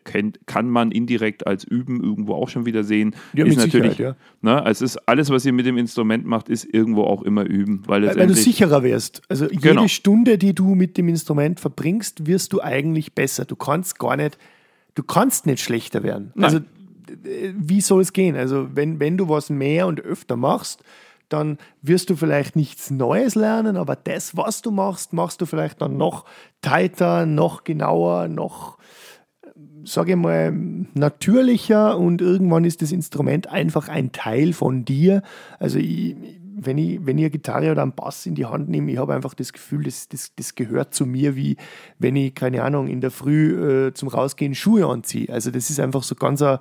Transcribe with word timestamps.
kann 0.46 0.68
man 0.68 0.90
indirekt 0.90 1.46
als 1.46 1.64
Üben 1.64 2.02
irgendwo 2.02 2.34
auch 2.34 2.48
schon 2.48 2.66
wieder 2.66 2.84
sehen. 2.84 3.14
Ja, 3.32 3.46
ist 3.46 3.56
natürlich, 3.56 3.98
ja. 3.98 4.16
ne, 4.40 4.62
es 4.66 4.82
ist 4.82 4.96
alles, 5.08 5.30
was 5.30 5.46
ihr 5.46 5.52
mit 5.52 5.66
dem 5.66 5.78
Instrument 5.78 6.26
macht, 6.26 6.48
ist 6.48 6.64
irgendwo 6.72 7.04
auch 7.04 7.22
immer 7.22 7.44
üben. 7.44 7.82
Weil, 7.86 8.06
weil, 8.06 8.16
weil 8.16 8.26
du 8.26 8.34
sicherer 8.34 8.82
wirst. 8.82 9.22
Also 9.28 9.46
jede 9.46 9.60
genau. 9.60 9.88
Stunde, 9.88 10.38
die 10.38 10.54
du 10.54 10.74
mit 10.74 10.98
dem 10.98 11.08
Instrument 11.08 11.60
verbringst, 11.60 12.26
wirst 12.26 12.52
du 12.52 12.60
eigentlich 12.60 13.14
besser. 13.14 13.44
Du 13.44 13.56
kannst 13.56 13.98
gar 13.98 14.16
nicht, 14.16 14.38
du 14.94 15.02
kannst 15.02 15.46
nicht 15.46 15.62
schlechter 15.62 16.02
werden. 16.02 16.32
Nein. 16.34 16.44
Also 16.44 16.60
wie 17.24 17.80
soll 17.80 18.02
es 18.02 18.12
gehen? 18.12 18.36
Also 18.36 18.68
wenn, 18.74 19.00
wenn 19.00 19.16
du 19.16 19.28
was 19.28 19.50
mehr 19.50 19.86
und 19.86 20.00
öfter 20.00 20.36
machst, 20.36 20.82
dann 21.28 21.58
wirst 21.80 22.10
du 22.10 22.16
vielleicht 22.16 22.56
nichts 22.56 22.90
Neues 22.90 23.34
lernen, 23.34 23.76
aber 23.76 23.96
das, 23.96 24.36
was 24.36 24.60
du 24.60 24.70
machst, 24.70 25.12
machst 25.14 25.40
du 25.40 25.46
vielleicht 25.46 25.80
dann 25.80 25.96
noch 25.96 26.26
tighter, 26.60 27.24
noch 27.24 27.64
genauer, 27.64 28.28
noch 28.28 28.76
sage 29.84 30.12
ich 30.12 30.16
mal, 30.16 30.52
natürlicher 30.94 31.98
und 31.98 32.20
irgendwann 32.20 32.64
ist 32.64 32.82
das 32.82 32.92
Instrument 32.92 33.48
einfach 33.48 33.88
ein 33.88 34.12
Teil 34.12 34.52
von 34.52 34.84
dir. 34.84 35.22
Also 35.58 35.78
ich, 35.78 36.16
wenn 36.64 36.78
ich, 36.78 37.04
wenn 37.04 37.18
ich 37.18 37.24
eine 37.24 37.30
Gitarre 37.30 37.70
oder 37.70 37.82
einen 37.82 37.92
Bass 37.92 38.26
in 38.26 38.34
die 38.34 38.46
Hand 38.46 38.68
nehme, 38.68 38.90
ich 38.92 38.98
habe 38.98 39.14
einfach 39.14 39.34
das 39.34 39.52
Gefühl, 39.52 39.84
das, 39.84 40.08
das, 40.08 40.34
das 40.34 40.54
gehört 40.54 40.94
zu 40.94 41.06
mir, 41.06 41.36
wie 41.36 41.56
wenn 41.98 42.16
ich, 42.16 42.34
keine 42.34 42.62
Ahnung, 42.62 42.88
in 42.88 43.00
der 43.00 43.10
Früh 43.10 43.88
äh, 43.88 43.94
zum 43.94 44.08
Rausgehen 44.08 44.54
Schuhe 44.54 44.86
anziehe. 44.86 45.32
Also 45.32 45.50
das 45.50 45.70
ist 45.70 45.80
einfach 45.80 46.02
so 46.02 46.14
ganz 46.14 46.42
ein, 46.42 46.58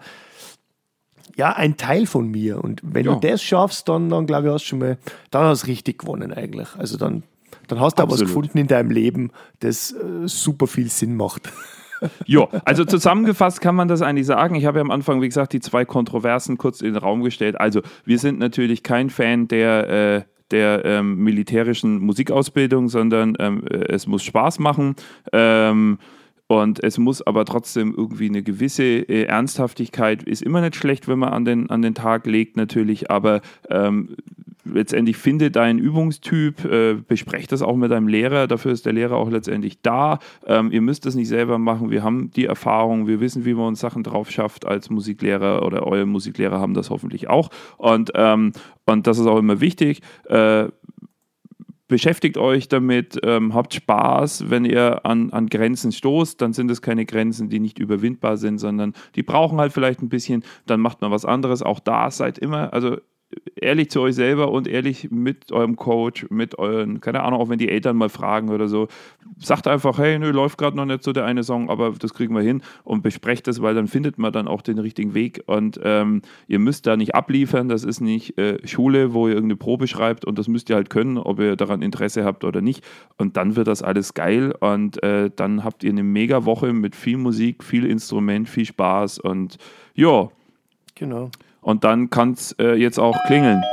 ja, 1.36 1.53
ein 1.53 1.77
Teil 1.77 2.05
von 2.05 2.27
mir. 2.27 2.63
Und 2.63 2.81
wenn 2.84 3.05
ja. 3.05 3.13
du 3.13 3.19
das 3.19 3.41
schaffst, 3.41 3.88
dann, 3.89 4.10
dann 4.10 4.25
glaube 4.25 4.47
ich, 4.47 4.53
hast 4.53 4.63
du 4.63 4.69
schon 4.69 4.79
mal, 4.79 4.97
dann 5.29 5.45
hast 5.45 5.63
du 5.63 5.67
richtig 5.67 5.99
gewonnen 5.99 6.34
eigentlich. 6.34 6.69
Also 6.77 6.97
dann, 6.97 7.23
dann 7.67 7.79
hast 7.79 7.99
du 7.99 8.03
auch 8.03 8.10
was 8.10 8.19
gefunden 8.19 8.57
in 8.57 8.67
deinem 8.67 8.91
Leben, 8.91 9.31
das 9.60 9.91
äh, 9.91 10.27
super 10.27 10.67
viel 10.67 10.89
Sinn 10.89 11.15
macht. 11.15 11.51
Ja, 12.25 12.47
also 12.65 12.85
zusammengefasst 12.85 13.61
kann 13.61 13.75
man 13.75 13.87
das 13.87 14.01
eigentlich 14.01 14.25
sagen. 14.25 14.55
Ich 14.55 14.65
habe 14.65 14.79
ja 14.79 14.81
am 14.81 14.91
Anfang, 14.91 15.21
wie 15.21 15.27
gesagt, 15.27 15.53
die 15.53 15.59
zwei 15.59 15.85
Kontroversen 15.85 16.57
kurz 16.57 16.81
in 16.81 16.93
den 16.93 16.97
Raum 16.97 17.23
gestellt. 17.23 17.59
Also, 17.59 17.81
wir 18.05 18.19
sind 18.19 18.39
natürlich 18.39 18.83
kein 18.83 19.09
Fan 19.09 19.47
der, 19.47 19.89
äh, 19.89 20.21
der 20.51 20.85
ähm, 20.85 21.17
militärischen 21.17 21.99
Musikausbildung, 21.99 22.89
sondern 22.89 23.35
ähm, 23.39 23.63
äh, 23.69 23.85
es 23.89 24.07
muss 24.07 24.23
Spaß 24.23 24.59
machen. 24.59 24.95
Ähm, 25.31 25.97
und 26.47 26.83
es 26.83 26.97
muss 26.97 27.25
aber 27.25 27.45
trotzdem 27.45 27.93
irgendwie 27.95 28.27
eine 28.27 28.43
gewisse 28.43 28.83
äh, 28.83 29.23
Ernsthaftigkeit, 29.23 30.23
ist 30.23 30.41
immer 30.41 30.59
nicht 30.59 30.75
schlecht, 30.75 31.07
wenn 31.07 31.19
man 31.19 31.29
an 31.29 31.45
den, 31.45 31.69
an 31.69 31.81
den 31.81 31.95
Tag 31.95 32.25
legt, 32.25 32.57
natürlich, 32.57 33.09
aber 33.09 33.39
ähm, 33.69 34.17
letztendlich 34.63 35.17
finde 35.17 35.52
deinen 35.52 35.80
Übungstyp, 35.80 36.65
äh, 36.65 36.93
besprecht 36.95 37.52
das 37.52 37.62
auch 37.62 37.76
mit 37.76 37.91
deinem 37.91 38.08
Lehrer, 38.08 38.47
dafür 38.47 38.71
ist 38.71 38.86
der 38.86 38.93
Lehrer 38.93 39.15
auch 39.15 39.30
letztendlich 39.30 39.82
da. 39.82 40.19
Ähm, 40.45 40.71
ihr 40.71 40.82
müsst 40.82 41.06
das 41.06 41.15
nicht 41.15 41.28
selber 41.28 41.58
machen, 41.58 41.91
wir 41.91 42.04
haben 42.04 42.32
die 42.32 42.45
Erfahrung, 42.45 43.08
wir 43.08 43.19
wissen, 43.19 43.45
wie 43.45 43.54
man 43.54 43.67
uns 43.67 43.80
Sachen 43.80 44.04
drauf 44.04 44.30
schafft 44.32 44.65
als 44.65 44.89
Musiklehrer 44.89 45.65
oder 45.65 45.86
eure 45.88 46.06
Musiklehrer 46.06 46.60
haben 46.60 46.74
das 46.74 46.89
hoffentlich 46.89 47.30
auch. 47.30 47.50
Und, 47.78 48.12
ähm, 48.15 48.54
und 48.86 49.08
das 49.08 49.19
ist 49.19 49.28
auch 49.28 49.39
immer 49.39 49.62
wichtig. 49.62 50.02
Äh, 50.26 50.69
beschäftigt 51.91 52.38
euch 52.38 52.69
damit, 52.69 53.19
ähm, 53.21 53.54
habt 53.54 53.74
Spaß. 53.74 54.50
Wenn 54.50 54.63
ihr 54.63 55.06
an, 55.06 55.30
an 55.32 55.47
Grenzen 55.47 55.91
stoßt, 55.91 56.41
dann 56.41 56.54
sind 56.54 56.71
es 56.71 56.82
keine 56.82 57.06
Grenzen, 57.06 57.50
die 57.50 57.60
nicht 57.60 57.80
überwindbar 57.80 58.38
sind, 58.38 58.60
sondern 58.60 58.93
die 59.15 59.24
brauchen 59.24 59.60
halt 59.60 59.74
vielleicht 59.74 60.02
ein 60.02 60.08
bisschen, 60.08 60.45
dann 60.65 60.80
macht 60.80 61.02
man 61.02 61.12
was 61.12 61.26
anderes. 61.26 61.62
Auch 61.62 61.82
da 61.82 62.10
seid 62.10 62.38
immer, 62.38 62.71
also 62.71 62.97
ehrlich 63.56 63.89
zu 63.89 64.02
euch 64.02 64.15
selber 64.15 64.52
und 64.52 64.67
ehrlich 64.67 65.10
mit 65.12 65.52
eurem 65.52 65.76
Coach, 65.76 66.26
mit 66.30 66.58
euren, 66.60 67.02
keine 67.02 67.24
Ahnung, 67.24 67.39
auch 67.39 67.50
wenn 67.50 67.60
die 67.60 67.70
Eltern 67.70 67.96
mal 67.96 68.10
fragen 68.10 68.50
oder 68.50 68.67
so. 68.67 68.88
Sagt 69.38 69.67
einfach, 69.67 69.98
hey, 69.98 70.20
nö, 70.20 70.32
läuft 70.32 70.58
gerade 70.58 70.76
noch 70.78 70.86
nicht 70.86 71.04
so 71.04 71.13
der 71.13 71.26
eine 71.26 71.44
Song, 71.44 71.70
aber 71.70 71.91
das 71.91 72.13
kriegen 72.13 72.34
wir 72.36 72.41
hin 72.41 72.62
und 72.84 73.04
besprecht 73.04 73.48
das, 73.48 73.62
weil 73.62 73.76
dann 73.76 73.88
findet 73.88 74.17
man 74.17 74.34
dann 74.34 74.48
auch 74.48 74.62
den 74.62 74.80
richtigen 74.80 75.13
Weg 75.13 75.44
und 75.46 75.80
ähm, 75.84 76.22
ihr 76.48 76.60
müsst 76.60 76.88
da 76.88 76.98
nicht 76.98 77.15
abliefern, 77.15 77.70
das 77.70 77.84
ist 77.84 78.02
nicht 78.02 78.38
äh, 78.38 78.65
Schule, 78.67 79.13
wo 79.13 79.28
ihr 79.28 79.36
irgendeine 79.36 79.58
Probe 79.58 79.88
schreibt 79.88 80.26
und 80.26 80.38
das 80.38 80.48
müsst 80.48 80.70
ihr 80.70 80.76
halt 80.76 80.89
können, 80.89 81.17
ob 81.17 81.39
ihr 81.39 81.56
daran 81.56 81.82
Interesse 81.82 82.24
habt 82.24 82.44
oder 82.44 82.62
nicht 82.62 82.84
und 83.17 83.38
dann 83.38 83.56
wird 83.56 83.67
das 83.67 83.84
alles 83.84 84.13
geil 84.13 84.54
und 84.60 85.02
äh, 85.04 85.30
dann 85.36 85.63
habt 85.63 85.84
ihr 85.84 85.91
eine 85.91 86.04
mega 86.04 86.46
Woche 86.46 86.74
mit 86.74 86.96
viel 86.96 87.17
Musik, 87.17 87.63
viel 87.63 87.86
Instrument, 87.86 88.50
viel 88.50 88.65
Spaß 88.65 89.20
und 89.20 89.58
ja. 89.94 90.30
Genau. 90.96 91.32
Und 91.62 91.84
dann 91.84 92.10
kann 92.10 92.34
es 92.34 92.54
äh, 92.60 92.74
jetzt 92.74 93.00
auch 93.00 93.17
klingeln. 93.26 93.63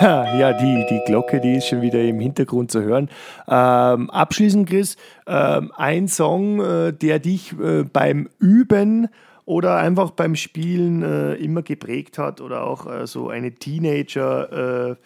Ja, 0.00 0.54
die, 0.54 0.86
die 0.88 1.02
Glocke, 1.04 1.42
die 1.42 1.56
ist 1.56 1.66
schon 1.66 1.82
wieder 1.82 2.00
im 2.00 2.18
Hintergrund 2.18 2.70
zu 2.70 2.80
hören. 2.80 3.10
Ähm, 3.46 4.08
abschließend, 4.08 4.66
Chris, 4.66 4.96
ähm, 5.26 5.72
ein 5.76 6.08
Song, 6.08 6.60
äh, 6.60 6.92
der 6.94 7.18
dich 7.18 7.52
äh, 7.60 7.84
beim 7.84 8.30
Üben 8.38 9.08
oder 9.44 9.76
einfach 9.76 10.12
beim 10.12 10.36
Spielen 10.36 11.02
äh, 11.02 11.34
immer 11.34 11.60
geprägt 11.60 12.16
hat 12.16 12.40
oder 12.40 12.64
auch 12.64 12.86
äh, 12.86 13.06
so 13.06 13.28
eine 13.28 13.50
Teenager- 13.50 14.92
äh, 14.92 14.96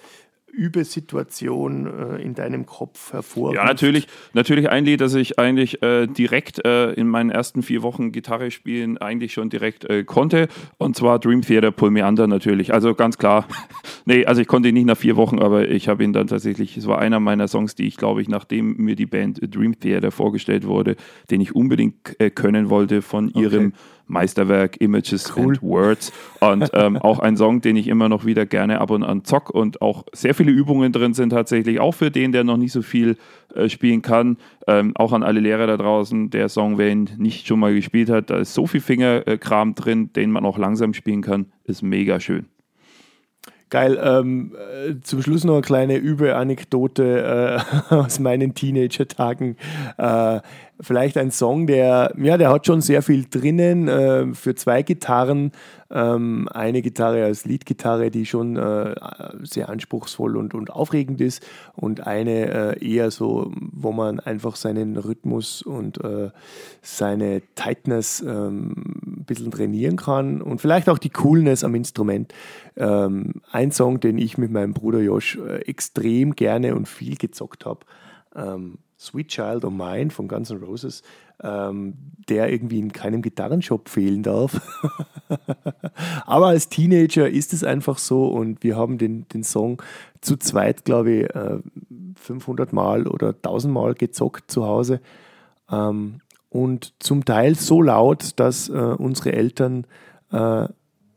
Übesituation 0.52 1.86
äh, 1.86 2.22
in 2.22 2.34
deinem 2.34 2.66
Kopf 2.66 3.12
hervorruft? 3.12 3.56
Ja, 3.56 3.64
natürlich, 3.64 4.06
natürlich 4.32 4.68
ein 4.68 4.84
Lied, 4.84 5.00
das 5.00 5.14
ich 5.14 5.38
eigentlich 5.38 5.82
äh, 5.82 6.06
direkt 6.06 6.64
äh, 6.64 6.92
in 6.92 7.08
meinen 7.08 7.30
ersten 7.30 7.62
vier 7.62 7.82
Wochen 7.82 8.12
Gitarre 8.12 8.50
spielen 8.50 8.98
eigentlich 8.98 9.32
schon 9.32 9.50
direkt 9.50 9.84
äh, 9.84 10.04
konnte. 10.04 10.48
Und 10.78 10.96
zwar 10.96 11.18
Dream 11.18 11.42
Theater 11.42 11.70
Pull 11.70 11.90
Me 11.90 12.06
Under 12.06 12.26
natürlich. 12.26 12.72
Also 12.72 12.94
ganz 12.94 13.18
klar. 13.18 13.46
nee, 14.04 14.24
also 14.24 14.40
ich 14.40 14.48
konnte 14.48 14.68
ihn 14.68 14.74
nicht 14.74 14.86
nach 14.86 14.96
vier 14.96 15.16
Wochen, 15.16 15.38
aber 15.38 15.68
ich 15.68 15.88
habe 15.88 16.04
ihn 16.04 16.12
dann 16.12 16.26
tatsächlich, 16.26 16.76
es 16.76 16.86
war 16.86 16.98
einer 16.98 17.20
meiner 17.20 17.48
Songs, 17.48 17.74
die 17.74 17.86
ich 17.86 17.96
glaube 17.96 18.22
ich, 18.22 18.28
nachdem 18.28 18.76
mir 18.76 18.96
die 18.96 19.06
Band 19.06 19.40
Dream 19.54 19.78
Theater 19.78 20.10
vorgestellt 20.10 20.66
wurde, 20.66 20.96
den 21.30 21.40
ich 21.40 21.54
unbedingt 21.54 22.18
äh, 22.18 22.30
können 22.30 22.70
wollte 22.70 23.02
von 23.02 23.28
ihrem 23.30 23.68
okay 23.68 23.76
Meisterwerk 24.08 24.80
Images 24.80 25.32
cool. 25.36 25.54
and 25.54 25.62
Words. 25.62 26.12
Und 26.40 26.70
ähm, 26.72 26.96
auch 27.00 27.18
ein 27.18 27.36
Song, 27.36 27.60
den 27.60 27.76
ich 27.76 27.88
immer 27.88 28.08
noch 28.08 28.24
wieder 28.24 28.46
gerne 28.46 28.80
ab 28.80 28.90
und 28.90 29.04
an 29.04 29.24
zock 29.24 29.50
und 29.50 29.80
auch 29.80 30.04
sehr 30.12 30.34
viele 30.34 30.50
Übungen 30.50 30.92
drin 30.92 31.14
sind 31.14 31.30
tatsächlich, 31.30 31.80
auch 31.80 31.92
für 31.92 32.10
den, 32.10 32.32
der 32.32 32.44
noch 32.44 32.56
nicht 32.56 32.72
so 32.72 32.82
viel 32.82 33.16
äh, 33.54 33.68
spielen 33.68 34.02
kann. 34.02 34.38
Ähm, 34.66 34.92
auch 34.96 35.12
an 35.12 35.22
alle 35.22 35.40
Lehrer 35.40 35.66
da 35.66 35.76
draußen, 35.76 36.30
der 36.30 36.48
Song, 36.48 36.78
wer 36.78 36.90
ihn 36.90 37.10
nicht 37.18 37.46
schon 37.46 37.60
mal 37.60 37.74
gespielt 37.74 38.10
hat, 38.10 38.30
da 38.30 38.38
ist 38.38 38.54
so 38.54 38.66
viel 38.66 38.80
Fingerkram 38.80 39.74
drin, 39.74 40.12
den 40.12 40.30
man 40.30 40.44
auch 40.44 40.58
langsam 40.58 40.94
spielen 40.94 41.22
kann, 41.22 41.46
ist 41.64 41.82
mega 41.82 42.20
schön. 42.20 42.46
Geil. 43.70 44.00
Ähm, 44.02 44.56
äh, 44.56 44.94
zum 45.02 45.20
Schluss 45.20 45.44
noch 45.44 45.54
eine 45.54 45.62
kleine 45.62 45.96
Übe-Anekdote 45.96 47.62
äh, 47.90 47.94
aus 47.94 48.18
meinen 48.18 48.54
Teenager-Tagen. 48.54 49.56
Äh, 49.98 50.40
vielleicht 50.80 51.16
ein 51.16 51.30
Song, 51.30 51.66
der, 51.66 52.12
ja, 52.16 52.36
der 52.36 52.50
hat 52.50 52.66
schon 52.66 52.80
sehr 52.80 53.02
viel 53.02 53.26
drinnen 53.28 53.88
äh, 53.88 54.34
für 54.34 54.54
zwei 54.54 54.82
Gitarren. 54.82 55.52
Ähm, 55.90 56.48
eine 56.52 56.82
Gitarre 56.82 57.24
als 57.24 57.46
Leadgitarre, 57.46 58.10
die 58.10 58.26
schon 58.26 58.56
äh, 58.56 58.94
sehr 59.42 59.70
anspruchsvoll 59.70 60.36
und, 60.36 60.54
und 60.54 60.70
aufregend 60.70 61.20
ist 61.20 61.44
und 61.74 62.06
eine 62.06 62.76
äh, 62.76 62.86
eher 62.86 63.10
so, 63.10 63.50
wo 63.54 63.92
man 63.92 64.20
einfach 64.20 64.56
seinen 64.56 64.98
Rhythmus 64.98 65.62
und 65.62 66.04
äh, 66.04 66.30
seine 66.82 67.42
Tightness 67.54 68.20
ähm, 68.20 68.74
ein 69.06 69.24
bisschen 69.24 69.50
trainieren 69.50 69.96
kann 69.96 70.42
und 70.42 70.60
vielleicht 70.60 70.90
auch 70.90 70.98
die 70.98 71.10
Coolness 71.10 71.64
am 71.64 71.74
Instrument. 71.74 72.34
Ähm, 72.76 73.40
ein 73.50 73.72
Song, 73.72 73.98
den 73.98 74.18
ich 74.18 74.36
mit 74.36 74.50
meinem 74.50 74.74
Bruder 74.74 75.00
Josh 75.00 75.38
äh, 75.38 75.62
extrem 75.62 76.36
gerne 76.36 76.74
und 76.74 76.86
viel 76.86 77.16
gezockt 77.16 77.64
habe. 77.64 77.80
Ähm, 78.34 78.78
Sweet 78.98 79.28
Child 79.28 79.64
of 79.64 79.72
Mine 79.72 80.10
von 80.10 80.26
Guns 80.26 80.50
N' 80.50 80.58
Roses, 80.62 81.02
ähm, 81.40 81.94
der 82.28 82.50
irgendwie 82.50 82.80
in 82.80 82.92
keinem 82.92 83.22
Gitarrenshop 83.22 83.88
fehlen 83.88 84.24
darf. 84.24 84.60
Aber 86.26 86.48
als 86.48 86.68
Teenager 86.68 87.28
ist 87.28 87.52
es 87.52 87.62
einfach 87.62 87.98
so 87.98 88.26
und 88.26 88.64
wir 88.64 88.76
haben 88.76 88.98
den, 88.98 89.28
den 89.28 89.44
Song 89.44 89.80
zu 90.20 90.36
zweit, 90.36 90.84
glaube 90.84 91.10
ich, 91.12 91.34
äh, 91.34 91.58
500 92.16 92.72
Mal 92.72 93.06
oder 93.06 93.28
1000 93.28 93.72
Mal 93.72 93.94
gezockt 93.94 94.50
zu 94.50 94.66
Hause. 94.66 95.00
Ähm, 95.70 96.20
und 96.50 96.94
zum 96.98 97.24
Teil 97.24 97.54
so 97.54 97.82
laut, 97.82 98.32
dass 98.40 98.68
äh, 98.68 98.72
unsere 98.72 99.32
Eltern 99.32 99.86
äh, 100.32 100.66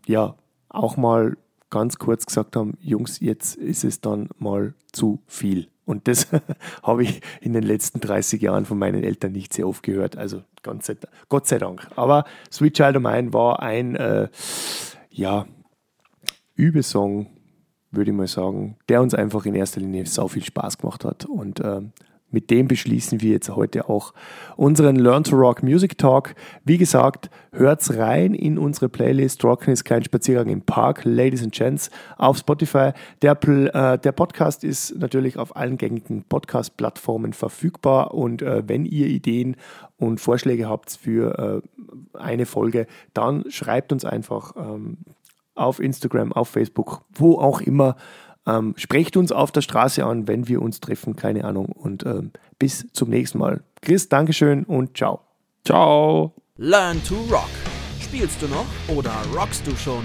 ja 0.06 0.36
auch 0.70 0.98
mal 0.98 1.38
ganz 1.70 1.98
kurz 1.98 2.26
gesagt 2.26 2.56
haben, 2.56 2.78
Jungs, 2.82 3.20
jetzt 3.22 3.56
ist 3.56 3.84
es 3.84 4.02
dann 4.02 4.30
mal 4.38 4.74
zu 4.92 5.20
viel. 5.26 5.68
Und 5.92 6.08
das 6.08 6.28
habe 6.84 7.04
ich 7.04 7.22
in 7.42 7.54
den 7.54 7.64
letzten 7.64 8.00
30 8.00 8.42
Jahren 8.42 8.66
von 8.66 8.80
meinen 8.80 9.04
Eltern 9.04 9.34
nicht 9.34 9.54
sehr 9.54 9.68
oft 9.68 9.84
gehört. 9.84 10.18
Also 10.18 10.42
sei, 10.80 10.96
Gott 11.28 11.48
sei 11.48 11.58
Dank. 11.58 11.88
Aber 11.96 12.24
Sweet 12.52 12.76
Child 12.76 12.96
of 12.96 13.04
Mine 13.04 13.34
war 13.34 13.62
ein 13.62 13.96
äh, 13.96 14.30
ja, 15.10 15.46
Übesong, 16.56 17.28
würde 17.92 18.12
ich 18.12 18.18
mal 18.18 18.28
sagen, 18.28 18.78
der 18.88 19.02
uns 19.02 19.14
einfach 19.14 19.46
in 19.46 19.54
erster 19.54 19.82
Linie 19.82 20.06
so 20.06 20.28
viel 20.30 20.44
Spaß 20.44 20.78
gemacht 20.78 21.04
hat. 21.04 21.26
Und 21.26 21.60
äh, 21.60 21.82
mit 22.32 22.50
dem 22.50 22.68
beschließen 22.68 23.22
wir 23.22 23.32
jetzt 23.32 23.50
heute 23.50 23.90
auch 23.90 24.14
unseren 24.56 24.96
Learn 24.96 25.24
to 25.24 25.36
Rock 25.36 25.64
Music 25.64 25.98
Talk. 25.98 26.36
Wie 26.64 26.78
gesagt, 26.78 27.30
hört's 27.52 27.96
rein 27.98 28.34
in 28.34 28.58
unsere 28.58 28.90
Playlist 28.90 29.44
Rocken 29.44 29.74
ist 29.74 29.84
kein 29.84 30.04
Spaziergang 30.04 30.48
im 30.48 30.62
Park, 30.62 31.02
Ladies 31.04 31.44
and 31.44 31.54
Gents, 31.54 31.90
auf 32.18 32.38
Spotify. 32.38 32.92
Der, 33.22 33.38
äh, 33.44 33.98
der 33.98 34.12
Podcast 34.12 34.64
ist 34.64 34.98
natürlich 34.98 35.38
auf 35.38 35.56
allen 35.56 35.78
gängigen 35.78 36.24
Podcast-Plattformen 36.24 37.34
verfügbar 37.34 38.14
und 38.14 38.42
äh, 38.42 38.64
wenn 38.68 38.86
ihr 38.86 39.08
Ideen 39.08 39.56
und 39.98 40.20
Vorschläge 40.20 40.68
habt 40.68 40.92
für 40.92 41.62
äh, 41.64 42.18
eine 42.18 42.46
Folge, 42.46 42.88
dann 43.14 43.46
schreibt 43.50 43.92
uns 43.92 44.06
einfach 44.06 44.56
ähm, 44.56 44.98
auf 45.56 45.80
Instagram, 45.80 46.34
auf 46.34 46.50
Facebook, 46.50 47.04
wo 47.14 47.38
auch 47.38 47.62
immer. 47.62 47.96
Ähm, 48.48 48.74
sprecht 48.78 49.18
uns 49.18 49.32
auf 49.32 49.52
der 49.52 49.62
Straße 49.62 50.04
an, 50.04 50.28
wenn 50.28 50.48
wir 50.48 50.62
uns 50.62 50.80
treffen, 50.80 51.16
keine 51.16 51.46
Ahnung. 51.46 51.68
Und 51.68 52.06
ähm, 52.06 52.32
bis 52.60 52.88
zum 52.94 53.10
nächsten 53.10 53.38
Mal. 53.38 53.64
Chris, 53.82 54.10
Dankeschön 54.10 54.64
und 54.64 54.98
ciao. 54.98 55.22
Ciao. 55.66 56.34
Learn 56.58 57.02
to 57.04 57.16
Rock. 57.32 57.50
Spielst 58.00 58.42
du 58.42 58.48
noch 58.48 58.66
oder 58.96 59.14
rockst 59.36 59.66
du 59.66 59.76
schon? 59.76 60.04